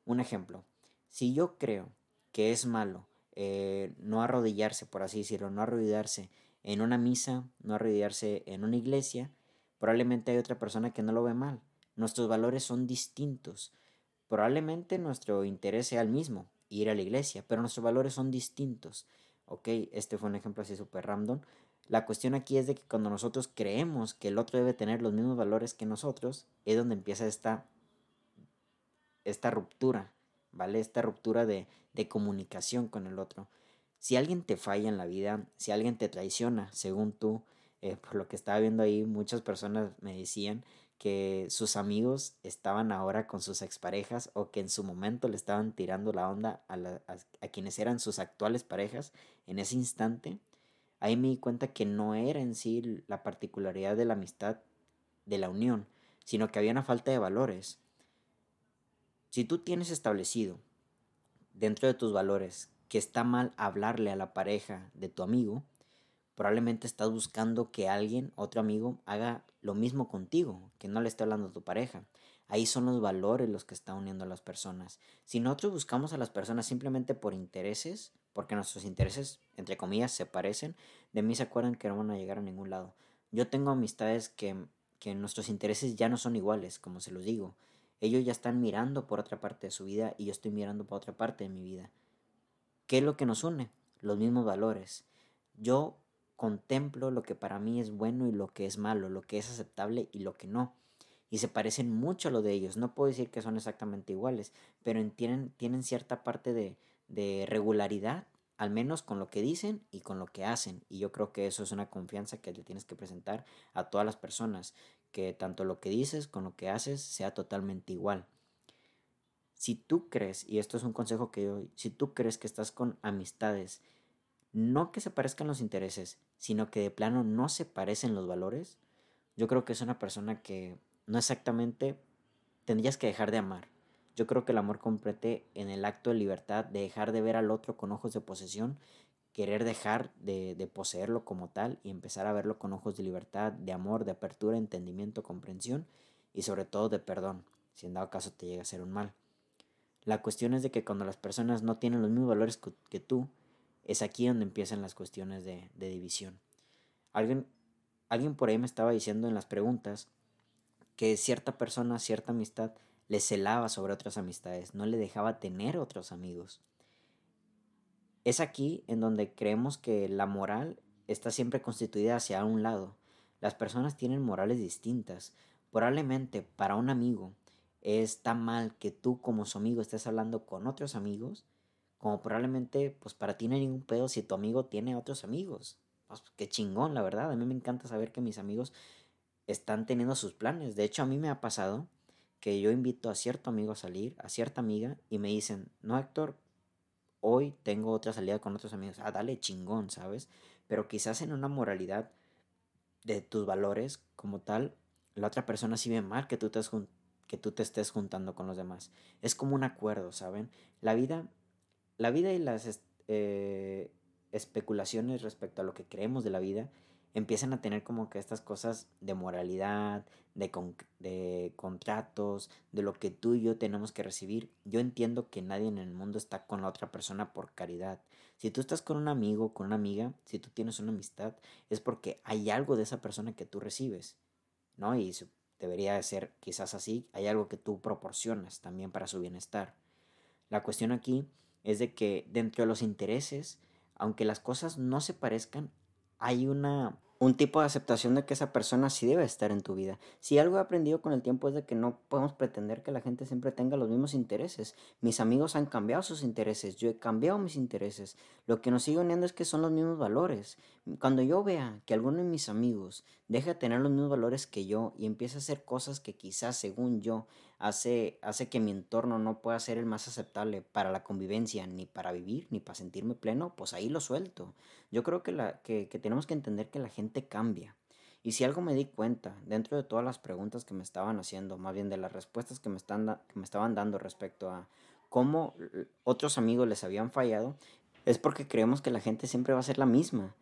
Un 0.06 0.20
ejemplo, 0.20 0.64
si 1.10 1.34
yo 1.34 1.58
creo 1.58 1.90
que 2.32 2.52
es 2.52 2.66
malo 2.66 3.06
eh, 3.36 3.94
no 4.00 4.22
arrodillarse, 4.22 4.86
por 4.86 5.04
así 5.04 5.20
decirlo, 5.20 5.50
no 5.50 5.62
arrodillarse 5.62 6.30
en 6.64 6.82
una 6.82 6.98
misa, 6.98 7.44
no 7.62 7.76
arrodillarse 7.76 8.44
en 8.46 8.64
una 8.64 8.78
iglesia, 8.78 9.32
probablemente 9.80 10.32
hay 10.32 10.38
otra 10.38 10.60
persona 10.60 10.94
que 10.94 11.04
no 11.04 11.12
lo 11.12 11.24
ve 11.24 11.34
mal. 11.34 11.62
Nuestros 11.96 12.28
valores 12.28 12.64
son 12.64 12.88
distintos. 12.88 13.74
Probablemente 14.28 14.98
nuestro 14.98 15.46
interés 15.46 15.88
sea 15.88 16.02
el 16.02 16.10
mismo, 16.10 16.48
ir 16.70 16.90
a 16.90 16.96
la 16.96 17.02
iglesia, 17.02 17.44
pero 17.48 17.62
nuestros 17.62 17.84
valores 17.84 18.14
son 18.14 18.32
distintos. 18.32 19.06
Ok, 19.46 19.68
este 19.92 20.18
fue 20.18 20.30
un 20.30 20.36
ejemplo 20.36 20.64
así 20.64 20.76
súper 20.76 21.06
random. 21.06 21.42
La 21.88 22.06
cuestión 22.06 22.34
aquí 22.34 22.58
es 22.58 22.68
de 22.68 22.76
que 22.76 22.84
cuando 22.84 23.10
nosotros 23.10 23.50
creemos 23.54 24.14
que 24.14 24.30
el 24.30 24.38
otro 24.38 24.58
debe 24.58 24.74
tener 24.74 25.02
los 25.02 25.14
mismos 25.14 25.38
valores 25.38 25.74
que 25.74 25.86
nosotros, 25.86 26.46
es 26.66 26.78
donde 26.78 26.96
empieza 26.96 27.28
esta, 27.28 27.66
esta 29.26 29.52
ruptura, 29.52 30.12
¿vale? 30.52 30.80
Esta 30.80 31.02
ruptura 31.02 31.46
de, 31.46 31.68
de 31.94 32.08
comunicación 32.08 32.88
con 32.88 33.06
el 33.06 33.20
otro. 33.20 33.48
Si 34.00 34.16
alguien 34.16 34.44
te 34.44 34.58
falla 34.58 34.90
en 34.90 34.98
la 34.98 35.06
vida, 35.06 35.46
si 35.58 35.72
alguien 35.72 35.98
te 35.98 36.10
traiciona, 36.10 36.72
según 36.74 37.12
tú, 37.12 37.44
eh, 37.82 37.98
por 37.98 38.16
lo 38.16 38.28
que 38.28 38.38
estaba 38.38 38.60
viendo 38.60 38.84
ahí, 38.84 39.06
muchas 39.06 39.42
personas 39.42 39.92
me 40.02 40.18
decían 40.18 40.64
que 41.04 41.48
sus 41.50 41.76
amigos 41.76 42.38
estaban 42.44 42.94
ahora 42.94 43.28
con 43.28 43.42
sus 43.42 43.62
exparejas 43.62 44.30
o 44.32 44.52
que 44.52 44.62
en 44.62 44.70
su 44.70 44.86
momento 44.86 45.28
le 45.28 45.36
estaban 45.36 45.74
tirando 45.74 46.14
la 46.14 46.30
onda 46.30 46.62
a, 46.70 47.48
quienes 47.50 47.78
eran 47.78 48.00
sus 48.00 48.20
actuales 48.20 48.64
parejas 48.64 49.12
en 49.46 49.60
ese 49.60 49.76
instante, 49.76 50.40
ahí 51.02 51.18
me 51.18 51.28
di 51.28 51.36
cuenta 51.36 51.68
que 51.68 51.84
no 51.84 52.16
era 52.16 52.40
en 52.40 52.56
sí 52.56 53.04
la 53.08 53.22
particularidad 53.22 53.98
de 53.98 54.06
la 54.06 54.14
amistad, 54.14 54.60
de 55.26 55.40
la 55.40 55.50
unión, 55.50 55.88
sino 56.24 56.50
que 56.50 56.60
había 56.60 56.72
una 56.72 56.86
falta 56.86 57.12
de 57.12 57.20
valores. 57.20 57.80
Si 59.30 59.44
tú 59.44 59.58
tienes 59.58 59.92
establecido 59.92 60.58
dentro 61.54 61.90
de 61.90 61.96
tus 61.96 62.14
valores 62.14 62.70
que 62.88 62.98
está 62.98 63.26
mal 63.26 63.52
hablarle 63.58 64.10
a 64.10 64.16
la 64.16 64.32
pareja 64.34 64.90
de 64.94 65.10
tu 65.10 65.22
amigo, 65.22 65.64
probablemente 66.36 66.88
estás 66.88 67.10
buscando 67.10 67.72
que 67.72 67.90
alguien, 67.90 68.32
otro 68.36 68.62
amigo, 68.62 69.00
haga 69.06 69.44
lo 69.62 69.74
mismo 69.74 70.08
contigo, 70.08 70.72
que 70.78 70.88
no 70.88 71.02
le 71.02 71.08
esté 71.08 71.24
hablando 71.24 71.48
a 71.48 71.52
tu 71.52 71.62
pareja. 71.62 72.04
Ahí 72.48 72.66
son 72.66 72.86
los 72.86 73.02
valores 73.02 73.50
los 73.50 73.66
que 73.66 73.74
están 73.74 73.98
uniendo 73.98 74.26
a 74.26 74.28
las 74.28 74.42
personas. 74.42 75.00
Si 75.26 75.40
nosotros 75.40 75.72
buscamos 75.72 76.14
a 76.14 76.18
las 76.18 76.30
personas 76.30 76.66
simplemente 76.66 77.16
por 77.16 77.34
intereses, 77.34 78.12
porque 78.34 78.56
nuestros 78.56 78.84
intereses, 78.86 79.40
entre 79.58 79.78
comillas, 79.78 80.12
se 80.12 80.26
parecen, 80.26 80.76
de 81.14 81.22
mí 81.22 81.36
se 81.36 81.44
acuerdan 81.44 81.76
que 81.76 81.88
no 81.88 81.98
van 81.98 82.12
a 82.12 82.18
llegar 82.18 82.40
a 82.40 82.42
ningún 82.42 82.70
lado. 82.70 82.94
Yo 83.32 83.48
tengo 83.48 83.72
amistades 83.72 84.30
que, 84.30 84.56
que 85.00 85.16
nuestros 85.16 85.50
intereses 85.50 85.96
ya 85.96 86.10
no 86.10 86.18
son 86.18 86.36
iguales, 86.36 86.80
como 86.80 87.00
se 87.00 87.12
los 87.12 87.24
digo. 87.24 87.56
Ellos 88.02 88.26
ya 88.26 88.32
están 88.32 88.60
mirando 88.60 89.08
por 89.08 89.20
otra 89.20 89.40
parte 89.40 89.68
de 89.68 89.72
su 89.72 89.86
vida 89.86 90.14
y 90.18 90.26
yo 90.26 90.32
estoy 90.32 90.52
mirando 90.52 90.86
por 90.86 90.98
otra 90.98 91.14
parte 91.14 91.46
de 91.46 91.50
mi 91.50 91.64
vida. 91.64 91.90
¿Qué 92.86 92.98
es 92.98 93.04
lo 93.04 93.16
que 93.16 93.26
nos 93.26 93.44
une? 93.44 93.70
Los 94.02 94.18
mismos 94.18 94.46
valores. 94.46 95.06
Yo 95.58 95.96
contemplo 96.36 97.12
lo 97.12 97.24
que 97.24 97.36
para 97.36 97.60
mí 97.60 97.80
es 97.80 97.92
bueno 97.92 98.28
y 98.28 98.32
lo 98.32 98.48
que 98.48 98.66
es 98.66 98.78
malo, 98.78 99.10
lo 99.10 99.22
que 99.22 99.38
es 99.38 99.50
aceptable 99.50 100.10
y 100.12 100.20
lo 100.20 100.34
que 100.34 100.48
no. 100.48 100.74
Y 101.30 101.40
se 101.40 101.48
parecen 101.48 101.92
mucho 101.92 102.28
a 102.28 102.32
lo 102.32 102.42
de 102.42 102.52
ellos. 102.52 102.78
No 102.78 102.94
puedo 102.94 103.08
decir 103.08 103.30
que 103.30 103.42
son 103.42 103.58
exactamente 103.58 104.14
iguales, 104.14 104.52
pero 104.84 105.04
tienen, 105.12 105.50
tienen 105.58 105.84
cierta 105.84 106.24
parte 106.24 106.54
de, 106.54 106.76
de 107.08 107.46
regularidad, 107.48 108.28
al 108.58 108.70
menos 108.70 109.02
con 109.02 109.20
lo 109.20 109.30
que 109.30 109.42
dicen 109.42 109.82
y 109.92 110.02
con 110.02 110.20
lo 110.20 110.28
que 110.28 110.46
hacen. 110.46 110.84
Y 110.90 111.00
yo 111.00 111.12
creo 111.12 111.32
que 111.32 111.48
eso 111.48 111.64
es 111.64 111.72
una 111.72 111.90
confianza 111.90 112.38
que 112.38 112.54
le 112.54 112.64
tienes 112.64 112.86
que 112.86 112.96
presentar 112.96 113.46
a 113.74 113.90
todas 113.90 114.06
las 114.06 114.18
personas 114.18 114.76
que 115.12 115.34
tanto 115.34 115.64
lo 115.64 115.80
que 115.80 115.90
dices 115.90 116.28
con 116.28 116.44
lo 116.44 116.56
que 116.56 116.70
haces 116.70 117.02
sea 117.02 117.34
totalmente 117.34 117.94
igual. 117.94 118.26
Si 119.54 119.76
tú 119.76 120.10
crees, 120.10 120.44
y 120.44 120.60
esto 120.60 120.76
es 120.76 120.84
un 120.84 120.92
consejo 120.92 121.32
que 121.32 121.46
doy, 121.46 121.72
si 121.76 121.90
tú 121.90 122.14
crees 122.14 122.38
que 122.38 122.48
estás 122.48 122.72
con 122.72 122.98
amistades, 123.02 123.82
no 124.54 124.92
que 124.92 125.02
se 125.02 125.10
parezcan 125.10 125.48
los 125.48 125.62
intereses, 125.62 126.18
sino 126.38 126.70
que 126.72 126.82
de 126.82 126.92
plano 126.92 127.24
no 127.24 127.50
se 127.50 127.66
parecen 127.66 128.16
los 128.16 128.28
valores, 128.28 128.78
yo 129.36 129.48
creo 129.48 129.66
que 129.66 129.74
es 129.74 129.82
una 129.82 130.00
persona 130.00 130.42
que 130.42 130.78
no 131.08 131.18
exactamente 131.18 131.98
tendrías 132.66 132.98
que 132.98 133.08
dejar 133.08 133.32
de 133.32 133.40
amar. 133.40 133.68
Yo 134.16 134.28
creo 134.28 134.46
que 134.46 134.52
el 134.52 134.60
amor 134.60 134.80
complete 134.80 135.44
en 135.56 135.70
el 135.70 135.86
acto 135.86 136.12
de 136.12 136.18
libertad, 136.18 136.66
de 136.66 136.82
dejar 136.82 137.12
de 137.12 137.22
ver 137.22 137.36
al 137.36 137.50
otro 137.50 137.76
con 137.76 137.92
ojos 137.92 138.14
de 138.14 138.22
posesión 138.22 138.78
querer 139.34 139.64
dejar 139.64 140.14
de, 140.22 140.70
poseerlo 140.72 141.26
como 141.26 141.50
tal 141.50 141.80
y 141.84 141.90
empezar 141.90 142.28
a 142.28 142.34
verlo 142.34 142.60
con 142.60 142.72
ojos 142.72 142.96
de 142.96 143.04
libertad, 143.04 143.52
de 143.52 143.74
amor, 143.74 144.06
de 144.06 144.12
apertura, 144.12 144.58
entendimiento, 144.58 145.24
comprensión 145.24 145.86
y 146.34 146.44
sobre 146.44 146.66
todo 146.66 146.88
de 146.88 147.00
perdón, 147.00 147.44
si 147.74 147.88
en 147.88 147.96
dado 147.96 148.12
caso 148.12 148.32
te 148.32 148.46
llega 148.46 148.62
a 148.62 148.66
ser 148.66 148.82
un 148.82 148.92
mal. 148.92 149.14
La 150.04 150.22
cuestión 150.22 150.54
es 150.54 150.62
de 150.62 150.70
que 150.70 150.86
cuando 150.86 151.04
las 151.04 151.18
personas 151.18 151.64
no 151.64 151.78
tienen 151.78 152.02
los 152.02 152.12
mismos 152.12 152.30
valores 152.30 152.60
que, 152.90 153.00
tú, 153.00 153.28
es 153.84 154.02
aquí 154.02 154.28
donde 154.28 154.46
empiezan 154.46 154.82
las 154.82 154.96
cuestiones 154.96 155.44
de, 155.46 155.70
de 155.76 155.90
división. 155.90 156.40
Alguien, 157.12 157.46
alguien 158.10 158.36
por 158.36 158.50
ahí 158.50 158.58
me 158.58 158.66
estaba 158.66 158.92
diciendo 158.92 159.28
en 159.28 159.34
las 159.34 159.46
preguntas 159.46 160.08
que 160.96 161.18
cierta 161.18 161.58
persona, 161.58 162.00
cierta 162.00 162.32
amistad, 162.32 162.74
le 163.08 163.20
celaba 163.20 163.70
sobre 163.70 163.94
otras 163.94 164.18
amistades, 164.18 164.74
no 164.74 164.86
le 164.86 164.98
dejaba 164.98 165.40
tener 165.40 165.78
otros 165.78 166.12
amigos. 166.12 166.62
Es 168.24 168.40
aquí 168.40 168.84
en 168.88 169.02
donde 169.02 169.34
creemos 169.34 169.78
que 169.78 170.08
la 170.08 170.26
moral 170.26 170.80
está 171.08 171.32
siempre 171.32 171.62
constituida 171.62 172.16
hacia 172.16 172.46
un 172.46 172.64
lado. 172.64 172.96
Las 173.42 173.54
personas 173.54 173.98
tienen 173.98 174.22
morales 174.22 174.58
distintas. 174.60 175.34
Probablemente 175.72 176.42
para 176.42 176.76
un 176.76 176.90
amigo 176.90 177.34
está 177.82 178.34
mal 178.34 178.76
que 178.76 178.92
tú 178.92 179.20
como 179.20 179.46
su 179.46 179.58
amigo 179.58 179.82
estés 179.82 180.08
hablando 180.08 180.46
con 180.46 180.68
otros 180.68 180.96
amigos, 180.96 181.44
como 182.04 182.22
probablemente 182.22 182.90
pues 183.00 183.16
para 183.16 183.38
ti 183.38 183.48
no 183.48 183.56
hay 183.56 183.62
ningún 183.62 183.82
pedo 183.82 184.10
si 184.10 184.24
tu 184.24 184.36
amigo 184.36 184.66
tiene 184.66 184.98
otros 184.98 185.24
amigos. 185.24 185.78
Pues, 186.08 186.22
qué 186.36 186.50
chingón, 186.50 186.94
la 186.94 187.02
verdad. 187.02 187.32
A 187.32 187.36
mí 187.38 187.46
me 187.46 187.56
encanta 187.56 187.88
saber 187.88 188.12
que 188.12 188.20
mis 188.20 188.38
amigos 188.38 188.74
están 189.48 189.86
teniendo 189.86 190.14
sus 190.18 190.34
planes. 190.34 190.76
De 190.76 190.84
hecho, 190.84 191.04
a 191.04 191.06
mí 191.06 191.18
me 191.18 191.30
ha 191.30 191.40
pasado 191.40 191.88
que 192.42 192.60
yo 192.60 192.72
invito 192.72 193.10
a 193.10 193.16
cierto 193.16 193.52
amigo 193.52 193.72
a 193.72 193.78
salir, 193.78 194.18
a 194.20 194.28
cierta 194.28 194.60
amiga, 194.60 194.98
y 195.10 195.18
me 195.18 195.30
dicen, 195.30 195.70
no, 195.82 195.98
Héctor, 195.98 196.36
hoy 197.22 197.56
tengo 197.64 197.94
otra 197.94 198.12
salida 198.12 198.40
con 198.40 198.54
otros 198.54 198.74
amigos. 198.74 199.00
Ah, 199.00 199.14
dale 199.14 199.40
chingón, 199.40 199.90
¿sabes? 199.90 200.28
Pero 200.68 200.90
quizás 200.90 201.22
en 201.22 201.32
una 201.32 201.48
moralidad 201.48 202.12
de 203.06 203.22
tus 203.22 203.46
valores 203.46 204.04
como 204.18 204.42
tal, 204.42 204.76
la 205.16 205.28
otra 205.28 205.46
persona 205.46 205.78
sí 205.78 205.90
ve 205.90 206.02
mal 206.02 206.28
que 206.28 206.36
tú 206.36 206.50
te, 206.50 206.60
que 207.28 207.38
tú 207.38 207.54
te 207.54 207.64
estés 207.64 207.92
juntando 207.92 208.36
con 208.36 208.46
los 208.46 208.58
demás. 208.58 208.92
Es 209.22 209.36
como 209.36 209.56
un 209.56 209.64
acuerdo, 209.64 210.12
¿saben? 210.12 210.52
La 210.82 210.96
vida, 210.96 211.30
la 211.98 212.12
vida 212.12 212.34
y 212.34 212.40
las 212.40 212.82
eh, 213.08 213.92
especulaciones 214.32 215.22
respecto 215.22 215.62
a 215.62 215.66
lo 215.66 215.74
que 215.74 215.86
creemos 215.86 216.24
de 216.24 216.30
la 216.30 216.40
vida 216.40 216.70
empiezan 217.14 217.54
a 217.54 217.62
tener 217.62 217.84
como 217.84 218.10
que 218.10 218.20
estas 218.20 218.42
cosas 218.42 218.88
de 219.00 219.14
moralidad, 219.14 220.06
de, 220.36 220.52
de 221.00 221.54
contratos, 221.56 222.50
de 222.72 222.82
lo 222.82 222.94
que 222.94 223.12
tú 223.12 223.36
y 223.36 223.42
yo 223.42 223.58
tenemos 223.58 223.92
que 223.92 224.04
recibir. 224.04 224.50
Yo 224.66 224.80
entiendo 224.80 225.30
que 225.30 225.42
nadie 225.42 225.68
en 225.68 225.78
el 225.78 225.92
mundo 225.92 226.18
está 226.18 226.46
con 226.46 226.62
la 226.62 226.68
otra 226.68 226.92
persona 226.92 227.32
por 227.32 227.52
caridad. 227.54 228.00
Si 228.38 228.50
tú 228.50 228.62
estás 228.62 228.82
con 228.82 228.98
un 228.98 229.08
amigo, 229.08 229.54
con 229.54 229.68
una 229.68 229.76
amiga, 229.76 230.14
si 230.26 230.40
tú 230.40 230.50
tienes 230.50 230.80
una 230.80 230.92
amistad, 230.92 231.36
es 231.70 231.80
porque 231.80 232.20
hay 232.24 232.50
algo 232.50 232.76
de 232.76 232.84
esa 232.84 233.02
persona 233.02 233.36
que 233.36 233.46
tú 233.46 233.60
recibes, 233.60 234.18
¿no? 234.76 234.98
Y 234.98 235.14
debería 235.60 236.02
ser 236.02 236.34
quizás 236.40 236.74
así, 236.74 237.08
hay 237.14 237.28
algo 237.28 237.48
que 237.48 237.58
tú 237.58 237.80
proporcionas 237.80 238.60
también 238.60 238.92
para 238.92 239.08
su 239.08 239.20
bienestar. 239.20 239.76
La 240.50 240.64
cuestión 240.64 240.92
aquí 240.92 241.26
es 241.64 241.80
de 241.80 241.94
que 241.94 242.28
dentro 242.32 242.64
de 242.64 242.68
los 242.68 242.82
intereses, 242.82 243.60
aunque 243.96 244.26
las 244.26 244.40
cosas 244.40 244.78
no 244.78 245.02
se 245.02 245.14
parezcan, 245.14 245.72
hay 246.20 246.48
una 246.48 246.98
un 247.24 247.36
tipo 247.36 247.60
de 247.60 247.66
aceptación 247.66 248.16
de 248.16 248.26
que 248.26 248.34
esa 248.34 248.52
persona 248.52 248.90
sí 248.90 249.08
debe 249.08 249.24
estar 249.24 249.52
en 249.52 249.62
tu 249.62 249.76
vida. 249.76 249.98
Si 250.20 250.38
algo 250.38 250.58
he 250.58 250.62
aprendido 250.62 251.02
con 251.02 251.14
el 251.14 251.22
tiempo 251.22 251.48
es 251.48 251.54
de 251.54 251.64
que 251.64 251.76
no 251.76 252.00
podemos 252.10 252.34
pretender 252.34 252.84
que 252.84 252.92
la 252.92 253.02
gente 253.02 253.26
siempre 253.26 253.52
tenga 253.52 253.78
los 253.78 253.90
mismos 253.90 254.14
intereses. 254.14 254.76
Mis 255.02 255.20
amigos 255.20 255.56
han 255.56 255.66
cambiado 255.66 256.04
sus 256.04 256.24
intereses, 256.24 256.76
yo 256.76 256.90
he 256.90 256.98
cambiado 256.98 257.40
mis 257.40 257.56
intereses. 257.56 258.18
Lo 258.46 258.62
que 258.62 258.72
nos 258.72 258.84
sigue 258.84 259.00
uniendo 259.00 259.26
es 259.26 259.34
que 259.34 259.46
son 259.46 259.62
los 259.62 259.72
mismos 259.72 259.98
valores. 259.98 260.58
Cuando 261.00 261.22
yo 261.22 261.44
vea 261.46 261.80
que 261.86 261.94
alguno 261.94 262.18
de 262.18 262.26
mis 262.26 262.50
amigos 262.50 263.06
deja 263.30 263.54
de 263.54 263.60
tener 263.60 263.80
los 263.80 263.90
mismos 263.90 264.10
valores 264.10 264.48
que 264.48 264.66
yo 264.66 264.94
y 264.98 265.06
empieza 265.06 265.38
a 265.38 265.40
hacer 265.40 265.64
cosas 265.64 266.02
que 266.02 266.14
quizás 266.14 266.58
según 266.58 267.02
yo 267.02 267.26
hace, 267.58 268.20
hace 268.22 268.50
que 268.50 268.60
mi 268.60 268.72
entorno 268.72 269.18
no 269.18 269.40
pueda 269.40 269.58
ser 269.62 269.78
el 269.78 269.86
más 269.86 270.10
aceptable 270.10 270.62
para 270.62 270.92
la 270.92 271.04
convivencia, 271.04 271.66
ni 271.68 271.86
para 271.86 272.12
vivir, 272.12 272.48
ni 272.50 272.60
para 272.60 272.76
sentirme 272.76 273.16
pleno, 273.16 273.56
pues 273.56 273.72
ahí 273.72 273.88
lo 273.88 274.02
suelto. 274.02 274.54
Yo 274.92 275.04
creo 275.04 275.24
que, 275.24 275.32
la, 275.32 275.62
que, 275.62 275.88
que 275.88 276.00
tenemos 276.00 276.28
que 276.28 276.34
entender 276.34 276.70
que 276.70 276.80
la 276.80 276.90
gente 276.90 277.28
cambia. 277.28 277.78
Y 278.22 278.34
si 278.34 278.44
algo 278.44 278.62
me 278.62 278.74
di 278.74 278.86
cuenta, 278.86 279.38
dentro 279.46 279.78
de 279.78 279.84
todas 279.84 280.04
las 280.04 280.20
preguntas 280.20 280.66
que 280.66 280.74
me 280.74 280.84
estaban 280.84 281.18
haciendo, 281.18 281.58
más 281.58 281.74
bien 281.74 281.90
de 281.90 281.98
las 281.98 282.12
respuestas 282.12 282.60
que 282.60 282.68
me, 282.68 282.76
están 282.76 283.20
que 283.30 283.40
me 283.40 283.46
estaban 283.46 283.74
dando 283.74 284.00
respecto 284.00 284.50
a 284.50 284.68
cómo 285.08 285.56
otros 286.04 286.38
amigos 286.38 286.68
les 286.68 286.84
habían 286.84 287.10
fallado, 287.10 287.56
es 288.06 288.18
porque 288.18 288.48
creemos 288.50 288.82
que 288.82 288.92
la 288.92 289.00
gente 289.00 289.28
siempre 289.28 289.54
va 289.54 289.62
a 289.62 289.64
ser 289.64 289.78
la 289.78 289.86
misma 289.86 290.36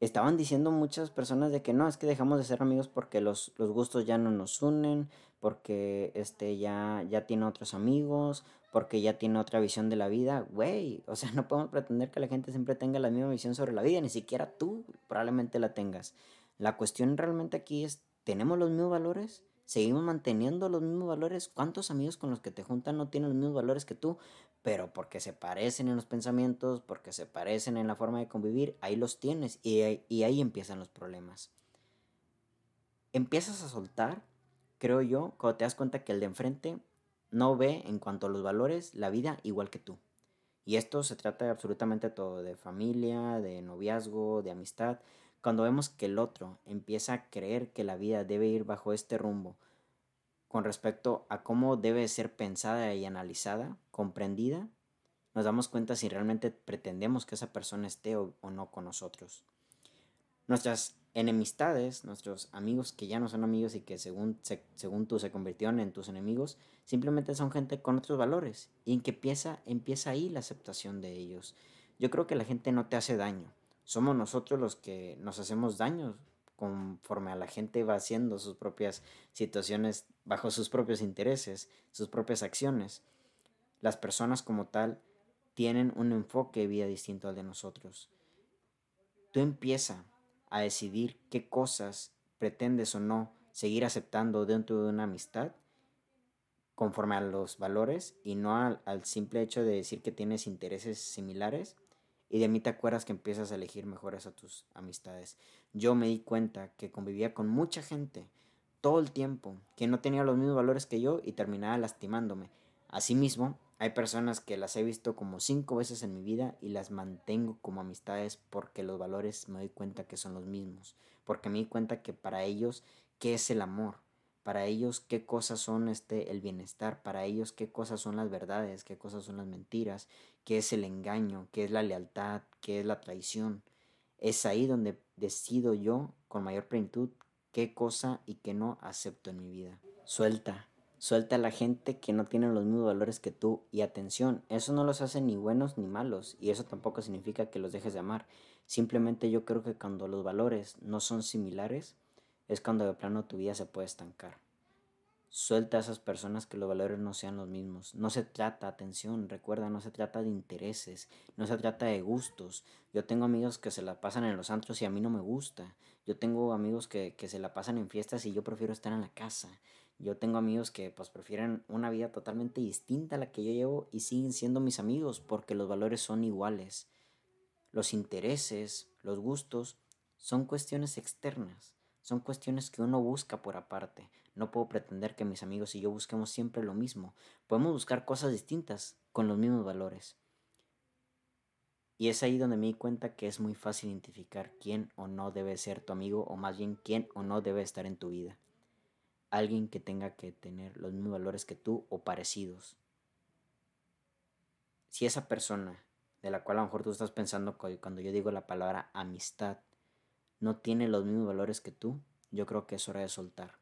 estaban 0.00 0.36
diciendo 0.36 0.70
muchas 0.70 1.10
personas 1.10 1.52
de 1.52 1.62
que 1.62 1.72
no, 1.72 1.88
es 1.88 1.96
que 1.96 2.06
dejamos 2.06 2.38
de 2.38 2.44
ser 2.44 2.62
amigos 2.62 2.88
porque 2.88 3.20
los, 3.20 3.52
los 3.56 3.70
gustos 3.70 4.06
ya 4.06 4.18
no 4.18 4.30
nos 4.30 4.62
unen, 4.62 5.08
porque 5.40 6.12
este 6.14 6.56
ya, 6.56 7.04
ya 7.08 7.26
tiene 7.26 7.46
otros 7.46 7.74
amigos, 7.74 8.44
porque 8.72 9.00
ya 9.00 9.18
tiene 9.18 9.38
otra 9.38 9.60
visión 9.60 9.88
de 9.88 9.96
la 9.96 10.08
vida. 10.08 10.46
Güey, 10.50 11.02
o 11.06 11.16
sea, 11.16 11.30
no 11.34 11.48
podemos 11.48 11.70
pretender 11.70 12.10
que 12.10 12.20
la 12.20 12.28
gente 12.28 12.50
siempre 12.50 12.74
tenga 12.74 12.98
la 12.98 13.10
misma 13.10 13.30
visión 13.30 13.54
sobre 13.54 13.72
la 13.72 13.82
vida, 13.82 14.00
ni 14.00 14.10
siquiera 14.10 14.52
tú 14.58 14.84
probablemente 15.08 15.58
la 15.58 15.74
tengas. 15.74 16.14
La 16.58 16.76
cuestión 16.76 17.16
realmente 17.16 17.56
aquí 17.56 17.84
es, 17.84 18.00
¿tenemos 18.24 18.58
los 18.58 18.70
mismos 18.70 18.90
valores? 18.90 19.42
¿Seguimos 19.64 20.02
manteniendo 20.02 20.68
los 20.70 20.80
mismos 20.80 21.08
valores? 21.08 21.50
¿Cuántos 21.52 21.90
amigos 21.90 22.16
con 22.16 22.30
los 22.30 22.40
que 22.40 22.50
te 22.50 22.62
juntan 22.62 22.96
no 22.96 23.08
tienen 23.08 23.28
los 23.28 23.36
mismos 23.36 23.54
valores 23.54 23.84
que 23.84 23.94
tú? 23.94 24.16
Pero 24.62 24.92
porque 24.92 25.20
se 25.20 25.32
parecen 25.32 25.88
en 25.88 25.96
los 25.96 26.04
pensamientos, 26.04 26.80
porque 26.80 27.12
se 27.12 27.26
parecen 27.26 27.76
en 27.76 27.86
la 27.86 27.96
forma 27.96 28.18
de 28.18 28.28
convivir, 28.28 28.76
ahí 28.80 28.96
los 28.96 29.20
tienes 29.20 29.60
y, 29.62 29.82
ahí 29.82 30.40
empiezan 30.40 30.78
los 30.78 30.88
problemas. 30.88 31.50
Empiezas 33.12 33.62
a 33.62 33.68
soltar, 33.68 34.22
creo 34.78 35.00
yo, 35.02 35.32
cuando 35.38 35.56
te 35.56 35.64
das 35.64 35.74
cuenta 35.74 36.04
que 36.04 36.12
el 36.12 36.20
de 36.20 36.26
enfrente 36.26 36.78
no 37.30 37.56
ve 37.56 37.82
en 37.86 37.98
cuanto 37.98 38.26
a 38.26 38.30
los 38.30 38.42
valores 38.42 38.94
la 38.94 39.10
vida 39.10 39.38
igual 39.42 39.70
que 39.70 39.78
tú. 39.78 39.98
Y 40.64 40.76
esto 40.76 41.02
se 41.02 41.16
trata 41.16 41.46
de 41.46 41.50
absolutamente 41.50 42.10
todo, 42.10 42.42
de 42.42 42.54
familia, 42.54 43.40
de 43.40 43.62
noviazgo, 43.62 44.42
de 44.42 44.50
amistad. 44.50 44.98
Cuando 45.40 45.62
vemos 45.62 45.88
que 45.88 46.06
el 46.06 46.18
otro 46.18 46.58
empieza 46.66 47.14
a 47.14 47.30
creer 47.30 47.70
que 47.72 47.84
la 47.84 47.96
vida 47.96 48.24
debe 48.24 48.48
ir 48.48 48.64
bajo 48.64 48.92
este 48.92 49.16
rumbo, 49.16 49.56
con 50.48 50.64
respecto 50.64 51.26
a 51.28 51.42
cómo 51.42 51.76
debe 51.76 52.08
ser 52.08 52.34
pensada 52.34 52.94
y 52.94 53.04
analizada, 53.04 53.76
comprendida, 53.90 54.68
nos 55.34 55.44
damos 55.44 55.68
cuenta 55.68 55.94
si 55.94 56.08
realmente 56.08 56.50
pretendemos 56.50 57.26
que 57.26 57.34
esa 57.34 57.52
persona 57.52 57.86
esté 57.86 58.16
o, 58.16 58.34
no 58.42 58.70
con 58.70 58.84
nosotros. 58.84 59.44
Nuestras 60.46 60.96
enemistades, 61.14 62.04
nuestros 62.04 62.48
amigos 62.52 62.92
que 62.92 63.06
ya 63.06 63.20
no 63.20 63.28
son 63.28 63.44
amigos 63.44 63.74
y 63.74 63.82
que 63.82 63.98
según, 63.98 64.38
según 64.74 65.06
tú 65.06 65.18
se 65.18 65.30
convirtieron 65.30 65.80
en 65.80 65.92
tus 65.92 66.08
enemigos, 66.08 66.56
simplemente 66.84 67.34
son 67.34 67.50
gente 67.50 67.82
con 67.82 67.98
otros 67.98 68.18
valores 68.18 68.70
y 68.84 68.94
en 68.94 69.02
que 69.02 69.10
empieza, 69.10 69.60
empieza 69.66 70.10
ahí 70.10 70.28
la 70.28 70.40
aceptación 70.40 71.00
de 71.00 71.12
ellos. 71.12 71.54
Yo 71.98 72.10
creo 72.10 72.26
que 72.26 72.36
la 72.36 72.44
gente 72.44 72.72
no 72.72 72.86
te 72.86 72.96
hace 72.96 73.16
daño, 73.16 73.52
somos 73.84 74.16
nosotros 74.16 74.60
los 74.60 74.76
que 74.76 75.16
nos 75.20 75.38
hacemos 75.38 75.78
daño 75.78 76.16
conforme 76.58 77.30
a 77.30 77.36
la 77.36 77.46
gente 77.46 77.84
va 77.84 77.94
haciendo 77.94 78.40
sus 78.40 78.56
propias 78.56 79.04
situaciones 79.32 80.06
bajo 80.24 80.50
sus 80.50 80.68
propios 80.68 81.00
intereses, 81.00 81.70
sus 81.92 82.08
propias 82.08 82.42
acciones. 82.42 83.02
Las 83.80 83.96
personas 83.96 84.42
como 84.42 84.66
tal 84.66 85.00
tienen 85.54 85.92
un 85.94 86.10
enfoque 86.10 86.60
de 86.60 86.66
vida 86.66 86.86
distinto 86.86 87.28
al 87.28 87.36
de 87.36 87.44
nosotros. 87.44 88.10
Tú 89.30 89.38
empieza 89.38 90.04
a 90.50 90.60
decidir 90.60 91.20
qué 91.30 91.48
cosas 91.48 92.12
pretendes 92.38 92.92
o 92.96 93.00
no 93.00 93.32
seguir 93.52 93.84
aceptando 93.84 94.44
dentro 94.44 94.82
de 94.82 94.88
una 94.88 95.04
amistad 95.04 95.52
conforme 96.74 97.14
a 97.14 97.20
los 97.20 97.58
valores 97.58 98.16
y 98.24 98.34
no 98.34 98.56
al, 98.56 98.80
al 98.84 99.04
simple 99.04 99.42
hecho 99.42 99.62
de 99.62 99.76
decir 99.76 100.02
que 100.02 100.10
tienes 100.10 100.48
intereses 100.48 100.98
similares 100.98 101.76
y 102.30 102.40
de 102.40 102.48
mí 102.48 102.60
te 102.60 102.70
acuerdas 102.70 103.04
que 103.04 103.12
empiezas 103.12 103.50
a 103.50 103.54
elegir 103.54 103.86
mejores 103.86 104.26
a 104.26 104.32
tus 104.32 104.64
amistades. 104.74 105.36
Yo 105.72 105.94
me 105.94 106.08
di 106.08 106.20
cuenta 106.20 106.68
que 106.76 106.90
convivía 106.90 107.34
con 107.34 107.48
mucha 107.48 107.82
gente 107.82 108.26
todo 108.80 108.98
el 109.00 109.10
tiempo 109.10 109.56
que 109.76 109.86
no 109.86 110.00
tenía 110.00 110.24
los 110.24 110.36
mismos 110.36 110.56
valores 110.56 110.86
que 110.86 111.00
yo 111.00 111.20
y 111.24 111.32
terminaba 111.32 111.78
lastimándome. 111.78 112.50
Asimismo, 112.88 113.58
hay 113.78 113.90
personas 113.90 114.40
que 114.40 114.56
las 114.56 114.76
he 114.76 114.82
visto 114.82 115.14
como 115.16 115.40
cinco 115.40 115.76
veces 115.76 116.02
en 116.02 116.14
mi 116.14 116.22
vida 116.22 116.54
y 116.60 116.68
las 116.68 116.90
mantengo 116.90 117.58
como 117.62 117.80
amistades 117.80 118.38
porque 118.50 118.82
los 118.82 118.98
valores 118.98 119.48
me 119.48 119.60
doy 119.60 119.68
cuenta 119.68 120.04
que 120.04 120.16
son 120.16 120.34
los 120.34 120.46
mismos, 120.46 120.96
porque 121.24 121.48
me 121.48 121.58
di 121.58 121.66
cuenta 121.66 122.02
que 122.02 122.12
para 122.12 122.42
ellos, 122.42 122.82
¿qué 123.18 123.34
es 123.34 123.50
el 123.50 123.62
amor? 123.62 123.96
para 124.48 124.64
ellos 124.64 125.00
qué 125.00 125.26
cosas 125.26 125.60
son 125.60 125.90
este 125.90 126.30
el 126.30 126.40
bienestar, 126.40 127.02
para 127.02 127.26
ellos 127.26 127.52
qué 127.52 127.70
cosas 127.70 128.00
son 128.00 128.16
las 128.16 128.30
verdades, 128.30 128.82
qué 128.82 128.96
cosas 128.96 129.24
son 129.24 129.36
las 129.36 129.46
mentiras, 129.46 130.08
qué 130.48 130.56
es 130.56 130.72
el 130.72 130.84
engaño, 130.84 131.46
qué 131.52 131.64
es 131.64 131.70
la 131.70 131.82
lealtad, 131.82 132.40
qué 132.62 132.80
es 132.80 132.86
la 132.86 133.02
traición. 133.02 133.62
Es 134.16 134.46
ahí 134.46 134.66
donde 134.66 134.98
decido 135.16 135.74
yo 135.74 136.14
con 136.26 136.42
mayor 136.42 136.68
plenitud 136.68 137.10
qué 137.52 137.74
cosa 137.74 138.22
y 138.24 138.36
qué 138.36 138.54
no 138.54 138.78
acepto 138.80 139.28
en 139.28 139.36
mi 139.36 139.50
vida. 139.50 139.78
Suelta, 140.06 140.66
suelta 140.96 141.36
a 141.36 141.38
la 141.38 141.50
gente 141.50 141.98
que 141.98 142.14
no 142.14 142.28
tiene 142.28 142.48
los 142.48 142.64
mismos 142.64 142.86
valores 142.86 143.20
que 143.20 143.30
tú 143.30 143.66
y 143.70 143.82
atención, 143.82 144.42
eso 144.48 144.72
no 144.72 144.84
los 144.84 145.02
hace 145.02 145.20
ni 145.20 145.36
buenos 145.36 145.76
ni 145.76 145.86
malos 145.86 146.38
y 146.40 146.48
eso 146.48 146.64
tampoco 146.64 147.02
significa 147.02 147.50
que 147.50 147.58
los 147.58 147.72
dejes 147.72 147.92
de 147.92 147.98
amar. 147.98 148.26
Simplemente 148.64 149.30
yo 149.30 149.44
creo 149.44 149.62
que 149.62 149.74
cuando 149.74 150.08
los 150.08 150.24
valores 150.24 150.76
no 150.80 151.00
son 151.00 151.22
similares, 151.22 151.94
es 152.48 152.62
cuando 152.62 152.86
de 152.86 152.94
plano 152.94 153.26
tu 153.26 153.36
vida 153.36 153.54
se 153.54 153.66
puede 153.66 153.84
estancar. 153.84 154.38
Suelta 155.30 155.76
a 155.76 155.80
esas 155.80 155.98
personas 155.98 156.46
que 156.46 156.56
los 156.56 156.68
valores 156.68 156.98
no 156.98 157.12
sean 157.12 157.36
los 157.36 157.48
mismos. 157.48 157.94
No 157.94 158.08
se 158.08 158.22
trata, 158.22 158.66
atención, 158.66 159.28
recuerda, 159.28 159.68
no 159.68 159.80
se 159.80 159.90
trata 159.90 160.22
de 160.22 160.30
intereses, 160.30 161.08
no 161.36 161.46
se 161.46 161.58
trata 161.58 161.86
de 161.86 162.00
gustos. 162.00 162.64
Yo 162.94 163.04
tengo 163.04 163.26
amigos 163.26 163.58
que 163.58 163.70
se 163.70 163.82
la 163.82 164.00
pasan 164.00 164.24
en 164.24 164.36
los 164.36 164.50
antros 164.50 164.80
y 164.80 164.86
a 164.86 164.90
mí 164.90 165.00
no 165.00 165.10
me 165.10 165.20
gusta. 165.20 165.76
Yo 166.06 166.16
tengo 166.16 166.54
amigos 166.54 166.88
que, 166.88 167.14
que 167.14 167.28
se 167.28 167.38
la 167.38 167.52
pasan 167.52 167.76
en 167.76 167.90
fiestas 167.90 168.24
y 168.24 168.32
yo 168.32 168.42
prefiero 168.42 168.72
estar 168.72 168.92
en 168.92 169.02
la 169.02 169.10
casa. 169.10 169.48
Yo 169.98 170.16
tengo 170.16 170.38
amigos 170.38 170.70
que 170.70 170.90
pues 170.90 171.10
prefieren 171.10 171.64
una 171.68 171.90
vida 171.90 172.10
totalmente 172.10 172.60
distinta 172.60 173.16
a 173.16 173.18
la 173.18 173.30
que 173.30 173.44
yo 173.44 173.52
llevo 173.52 173.88
y 173.92 174.00
siguen 174.00 174.32
siendo 174.32 174.60
mis 174.60 174.78
amigos 174.78 175.20
porque 175.20 175.54
los 175.54 175.68
valores 175.68 176.00
son 176.00 176.24
iguales. 176.24 176.88
Los 177.72 177.92
intereses, 177.92 178.88
los 179.02 179.18
gustos, 179.18 179.76
son 180.16 180.46
cuestiones 180.46 180.96
externas. 180.98 181.74
Son 182.00 182.20
cuestiones 182.20 182.70
que 182.70 182.80
uno 182.80 183.00
busca 183.00 183.42
por 183.42 183.56
aparte. 183.56 184.08
No 184.38 184.52
puedo 184.52 184.68
pretender 184.68 185.16
que 185.16 185.24
mis 185.24 185.42
amigos 185.42 185.74
y 185.74 185.80
yo 185.80 185.90
busquemos 185.90 186.30
siempre 186.30 186.62
lo 186.62 186.72
mismo. 186.72 187.12
Podemos 187.48 187.72
buscar 187.72 188.04
cosas 188.04 188.30
distintas 188.30 188.96
con 189.10 189.26
los 189.26 189.36
mismos 189.36 189.64
valores. 189.64 190.16
Y 191.96 192.08
es 192.08 192.22
ahí 192.22 192.38
donde 192.38 192.56
me 192.56 192.68
di 192.68 192.74
cuenta 192.74 193.16
que 193.16 193.26
es 193.26 193.40
muy 193.40 193.56
fácil 193.56 193.90
identificar 193.90 194.52
quién 194.60 194.92
o 194.94 195.08
no 195.08 195.32
debe 195.32 195.56
ser 195.56 195.80
tu 195.80 195.92
amigo 195.92 196.22
o 196.22 196.36
más 196.36 196.56
bien 196.56 196.76
quién 196.76 197.08
o 197.14 197.24
no 197.24 197.40
debe 197.40 197.62
estar 197.62 197.84
en 197.84 197.96
tu 197.96 198.10
vida. 198.10 198.38
Alguien 199.30 199.66
que 199.66 199.80
tenga 199.80 200.14
que 200.14 200.30
tener 200.30 200.76
los 200.76 200.92
mismos 200.92 201.14
valores 201.14 201.44
que 201.44 201.56
tú 201.56 201.84
o 201.88 202.04
parecidos. 202.04 202.76
Si 204.88 205.04
esa 205.04 205.26
persona 205.26 205.82
de 206.22 206.30
la 206.30 206.44
cual 206.44 206.58
a 206.58 206.60
lo 206.60 206.66
mejor 206.68 206.84
tú 206.84 206.92
estás 206.92 207.10
pensando 207.10 207.58
cuando 207.58 208.00
yo 208.00 208.12
digo 208.12 208.30
la 208.30 208.46
palabra 208.46 208.88
amistad 208.92 209.58
no 210.38 210.58
tiene 210.58 210.86
los 210.86 211.04
mismos 211.04 211.26
valores 211.26 211.60
que 211.60 211.72
tú, 211.72 212.00
yo 212.30 212.46
creo 212.46 212.68
que 212.68 212.76
es 212.76 212.88
hora 212.88 213.00
de 213.00 213.08
soltar. 213.08 213.58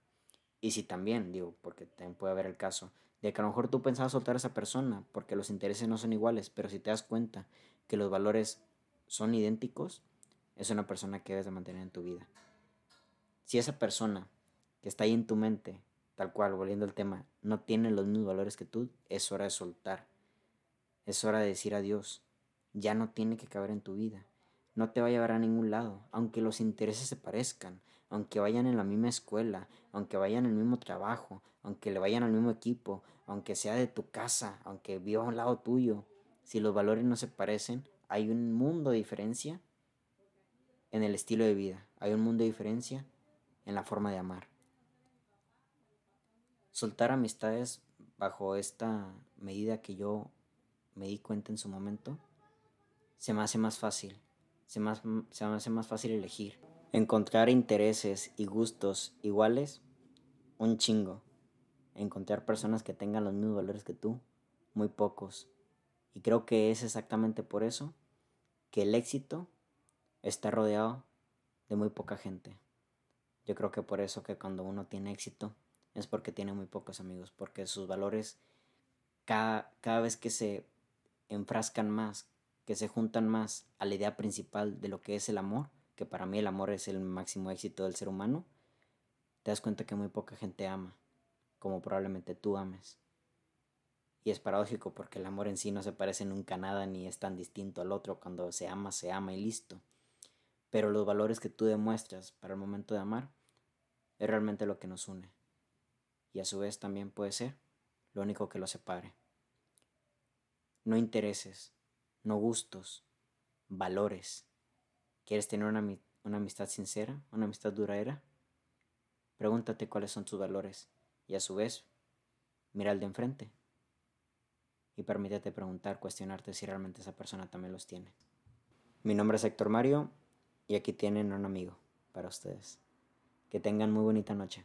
Y 0.60 0.72
si 0.72 0.82
también, 0.82 1.32
digo, 1.32 1.54
porque 1.60 1.86
también 1.86 2.14
puede 2.14 2.32
haber 2.32 2.46
el 2.46 2.56
caso, 2.56 2.90
de 3.22 3.32
que 3.32 3.40
a 3.40 3.44
lo 3.44 3.48
mejor 3.48 3.68
tú 3.68 3.82
pensabas 3.82 4.12
soltar 4.12 4.36
a 4.36 4.38
esa 4.38 4.54
persona 4.54 5.02
porque 5.12 5.36
los 5.36 5.50
intereses 5.50 5.88
no 5.88 5.98
son 5.98 6.12
iguales, 6.12 6.50
pero 6.50 6.68
si 6.68 6.78
te 6.78 6.90
das 6.90 7.02
cuenta 7.02 7.46
que 7.88 7.96
los 7.96 8.10
valores 8.10 8.60
son 9.06 9.34
idénticos, 9.34 10.02
es 10.56 10.70
una 10.70 10.86
persona 10.86 11.22
que 11.22 11.32
debes 11.32 11.46
de 11.46 11.52
mantener 11.52 11.82
en 11.82 11.90
tu 11.90 12.02
vida. 12.02 12.26
Si 13.44 13.58
esa 13.58 13.78
persona 13.78 14.26
que 14.82 14.88
está 14.88 15.04
ahí 15.04 15.12
en 15.12 15.26
tu 15.26 15.36
mente, 15.36 15.80
tal 16.16 16.32
cual, 16.32 16.54
volviendo 16.54 16.84
al 16.84 16.94
tema, 16.94 17.24
no 17.42 17.60
tiene 17.60 17.90
los 17.90 18.06
mismos 18.06 18.26
valores 18.26 18.56
que 18.56 18.64
tú, 18.64 18.88
es 19.08 19.30
hora 19.30 19.44
de 19.44 19.50
soltar. 19.50 20.06
Es 21.04 21.24
hora 21.24 21.38
de 21.38 21.46
decir 21.46 21.74
adiós. 21.74 22.22
Ya 22.72 22.94
no 22.94 23.10
tiene 23.10 23.36
que 23.36 23.46
caber 23.46 23.70
en 23.70 23.80
tu 23.80 23.94
vida. 23.94 24.24
No 24.74 24.90
te 24.90 25.00
va 25.00 25.06
a 25.06 25.10
llevar 25.10 25.32
a 25.32 25.38
ningún 25.38 25.70
lado, 25.70 26.00
aunque 26.10 26.40
los 26.40 26.60
intereses 26.60 27.08
se 27.08 27.16
parezcan, 27.16 27.80
aunque 28.10 28.40
vayan 28.40 28.66
en 28.66 28.76
la 28.76 28.84
misma 28.84 29.08
escuela, 29.08 29.68
aunque 29.92 30.16
vayan 30.16 30.46
el 30.46 30.52
mismo 30.52 30.78
trabajo, 30.78 31.42
aunque 31.62 31.90
le 31.90 31.98
vayan 31.98 32.22
al 32.22 32.32
mismo 32.32 32.50
equipo, 32.50 33.02
aunque 33.26 33.56
sea 33.56 33.74
de 33.74 33.86
tu 33.86 34.10
casa, 34.10 34.60
aunque 34.64 34.98
viva 34.98 35.22
a 35.22 35.26
un 35.26 35.36
lado 35.36 35.58
tuyo. 35.58 36.04
Si 36.44 36.60
los 36.60 36.74
valores 36.74 37.04
no 37.04 37.16
se 37.16 37.26
parecen, 37.26 37.88
hay 38.08 38.30
un 38.30 38.52
mundo 38.52 38.90
de 38.90 38.98
diferencia 38.98 39.60
en 40.92 41.02
el 41.02 41.14
estilo 41.14 41.44
de 41.44 41.54
vida. 41.54 41.86
Hay 41.98 42.12
un 42.12 42.20
mundo 42.20 42.42
de 42.42 42.50
diferencia 42.50 43.04
en 43.64 43.74
la 43.74 43.82
forma 43.82 44.12
de 44.12 44.18
amar. 44.18 44.46
Soltar 46.70 47.10
amistades 47.10 47.82
bajo 48.18 48.54
esta 48.54 49.12
medida 49.36 49.82
que 49.82 49.96
yo 49.96 50.30
me 50.94 51.06
di 51.06 51.18
cuenta 51.18 51.52
en 51.52 51.58
su 51.58 51.68
momento, 51.68 52.18
se 53.18 53.34
me 53.34 53.42
hace 53.42 53.58
más 53.58 53.78
fácil. 53.78 54.18
Se 54.66 54.80
me, 54.80 54.94
se 55.30 55.46
me 55.46 55.54
hace 55.54 55.70
más 55.70 55.86
fácil 55.86 56.12
elegir. 56.12 56.58
Encontrar 56.96 57.50
intereses 57.50 58.32
y 58.38 58.46
gustos 58.46 59.14
iguales, 59.20 59.82
un 60.56 60.78
chingo. 60.78 61.20
Encontrar 61.94 62.46
personas 62.46 62.82
que 62.82 62.94
tengan 62.94 63.22
los 63.22 63.34
mismos 63.34 63.56
valores 63.56 63.84
que 63.84 63.92
tú, 63.92 64.18
muy 64.72 64.88
pocos. 64.88 65.46
Y 66.14 66.22
creo 66.22 66.46
que 66.46 66.70
es 66.70 66.82
exactamente 66.82 67.42
por 67.42 67.64
eso 67.64 67.92
que 68.70 68.80
el 68.80 68.94
éxito 68.94 69.46
está 70.22 70.50
rodeado 70.50 71.04
de 71.68 71.76
muy 71.76 71.90
poca 71.90 72.16
gente. 72.16 72.56
Yo 73.44 73.54
creo 73.54 73.70
que 73.70 73.82
por 73.82 74.00
eso 74.00 74.22
que 74.22 74.38
cuando 74.38 74.62
uno 74.64 74.86
tiene 74.86 75.12
éxito 75.12 75.54
es 75.92 76.06
porque 76.06 76.32
tiene 76.32 76.54
muy 76.54 76.64
pocos 76.64 76.98
amigos, 76.98 77.30
porque 77.30 77.66
sus 77.66 77.86
valores 77.86 78.38
cada, 79.26 79.70
cada 79.82 80.00
vez 80.00 80.16
que 80.16 80.30
se 80.30 80.64
enfrascan 81.28 81.90
más, 81.90 82.26
que 82.64 82.74
se 82.74 82.88
juntan 82.88 83.28
más 83.28 83.66
a 83.78 83.84
la 83.84 83.96
idea 83.96 84.16
principal 84.16 84.80
de 84.80 84.88
lo 84.88 85.02
que 85.02 85.16
es 85.16 85.28
el 85.28 85.36
amor, 85.36 85.68
que 85.96 86.06
para 86.06 86.26
mí 86.26 86.38
el 86.38 86.46
amor 86.46 86.70
es 86.70 86.86
el 86.88 87.00
máximo 87.00 87.50
éxito 87.50 87.84
del 87.84 87.96
ser 87.96 88.08
humano, 88.08 88.44
te 89.42 89.50
das 89.50 89.60
cuenta 89.60 89.84
que 89.84 89.96
muy 89.96 90.08
poca 90.08 90.36
gente 90.36 90.68
ama, 90.68 90.94
como 91.58 91.82
probablemente 91.82 92.34
tú 92.34 92.56
ames. 92.56 92.98
Y 94.22 94.30
es 94.30 94.40
paradójico 94.40 94.92
porque 94.92 95.18
el 95.18 95.26
amor 95.26 95.48
en 95.48 95.56
sí 95.56 95.72
no 95.72 95.82
se 95.82 95.92
parece 95.92 96.24
nunca 96.24 96.54
a 96.54 96.58
nada 96.58 96.86
ni 96.86 97.06
es 97.06 97.18
tan 97.18 97.36
distinto 97.36 97.80
al 97.80 97.92
otro. 97.92 98.18
Cuando 98.18 98.50
se 98.50 98.66
ama, 98.66 98.90
se 98.90 99.12
ama 99.12 99.32
y 99.32 99.40
listo 99.40 99.80
pero 100.76 100.90
los 100.90 101.06
valores 101.06 101.40
que 101.40 101.48
tú 101.48 101.64
demuestras 101.64 102.32
para 102.32 102.54
el 102.54 102.60
momento 102.60 102.94
de 102.94 103.00
amar 103.00 103.30
es 104.18 104.28
realmente 104.28 104.66
lo 104.66 104.78
que 104.78 104.86
nos 104.86 105.08
une. 105.08 105.30
Y 106.34 106.40
a 106.40 106.44
su 106.44 106.58
vez 106.58 106.78
también 106.78 107.10
puede 107.10 107.32
ser 107.32 107.56
lo 108.12 108.20
único 108.20 108.50
que 108.50 108.58
lo 108.58 108.66
separe. 108.66 109.14
No 110.84 110.96
intereses, 110.96 111.72
no 112.22 112.36
gustos, 112.36 113.04
valores. 113.68 114.44
¿Quieres 115.26 115.48
tener 115.48 115.66
una, 115.66 115.80
amistad 116.36 116.68
sincera, 116.68 117.20
una 117.32 117.46
amistad 117.46 117.72
duradera? 117.72 118.22
Pregúntate 119.36 119.88
cuáles 119.88 120.12
son 120.12 120.24
tus 120.24 120.38
valores 120.38 120.88
y 121.26 121.34
a 121.34 121.40
su 121.40 121.56
vez 121.56 121.84
mira 122.72 122.92
al 122.92 123.00
de 123.00 123.06
enfrente 123.06 123.50
y 124.96 125.02
permítete 125.02 125.50
preguntar, 125.50 125.98
cuestionarte 125.98 126.54
si 126.54 126.64
realmente 126.64 127.00
esa 127.00 127.10
persona 127.10 127.46
también 127.46 127.72
los 127.72 127.86
tiene. 127.86 128.06
Mi 129.02 129.14
nombre 129.14 129.36
es 129.36 129.44
Héctor 129.44 129.68
Mario 129.68 130.10
y 130.68 130.76
aquí 130.76 130.92
tienen 130.92 131.32
un 131.32 131.44
amigo 131.44 131.76
para 132.12 132.28
ustedes. 132.28 132.78
Que 133.50 133.58
tengan 133.58 133.92
muy 133.92 134.04
bonita 134.04 134.32
noche. 134.32 134.64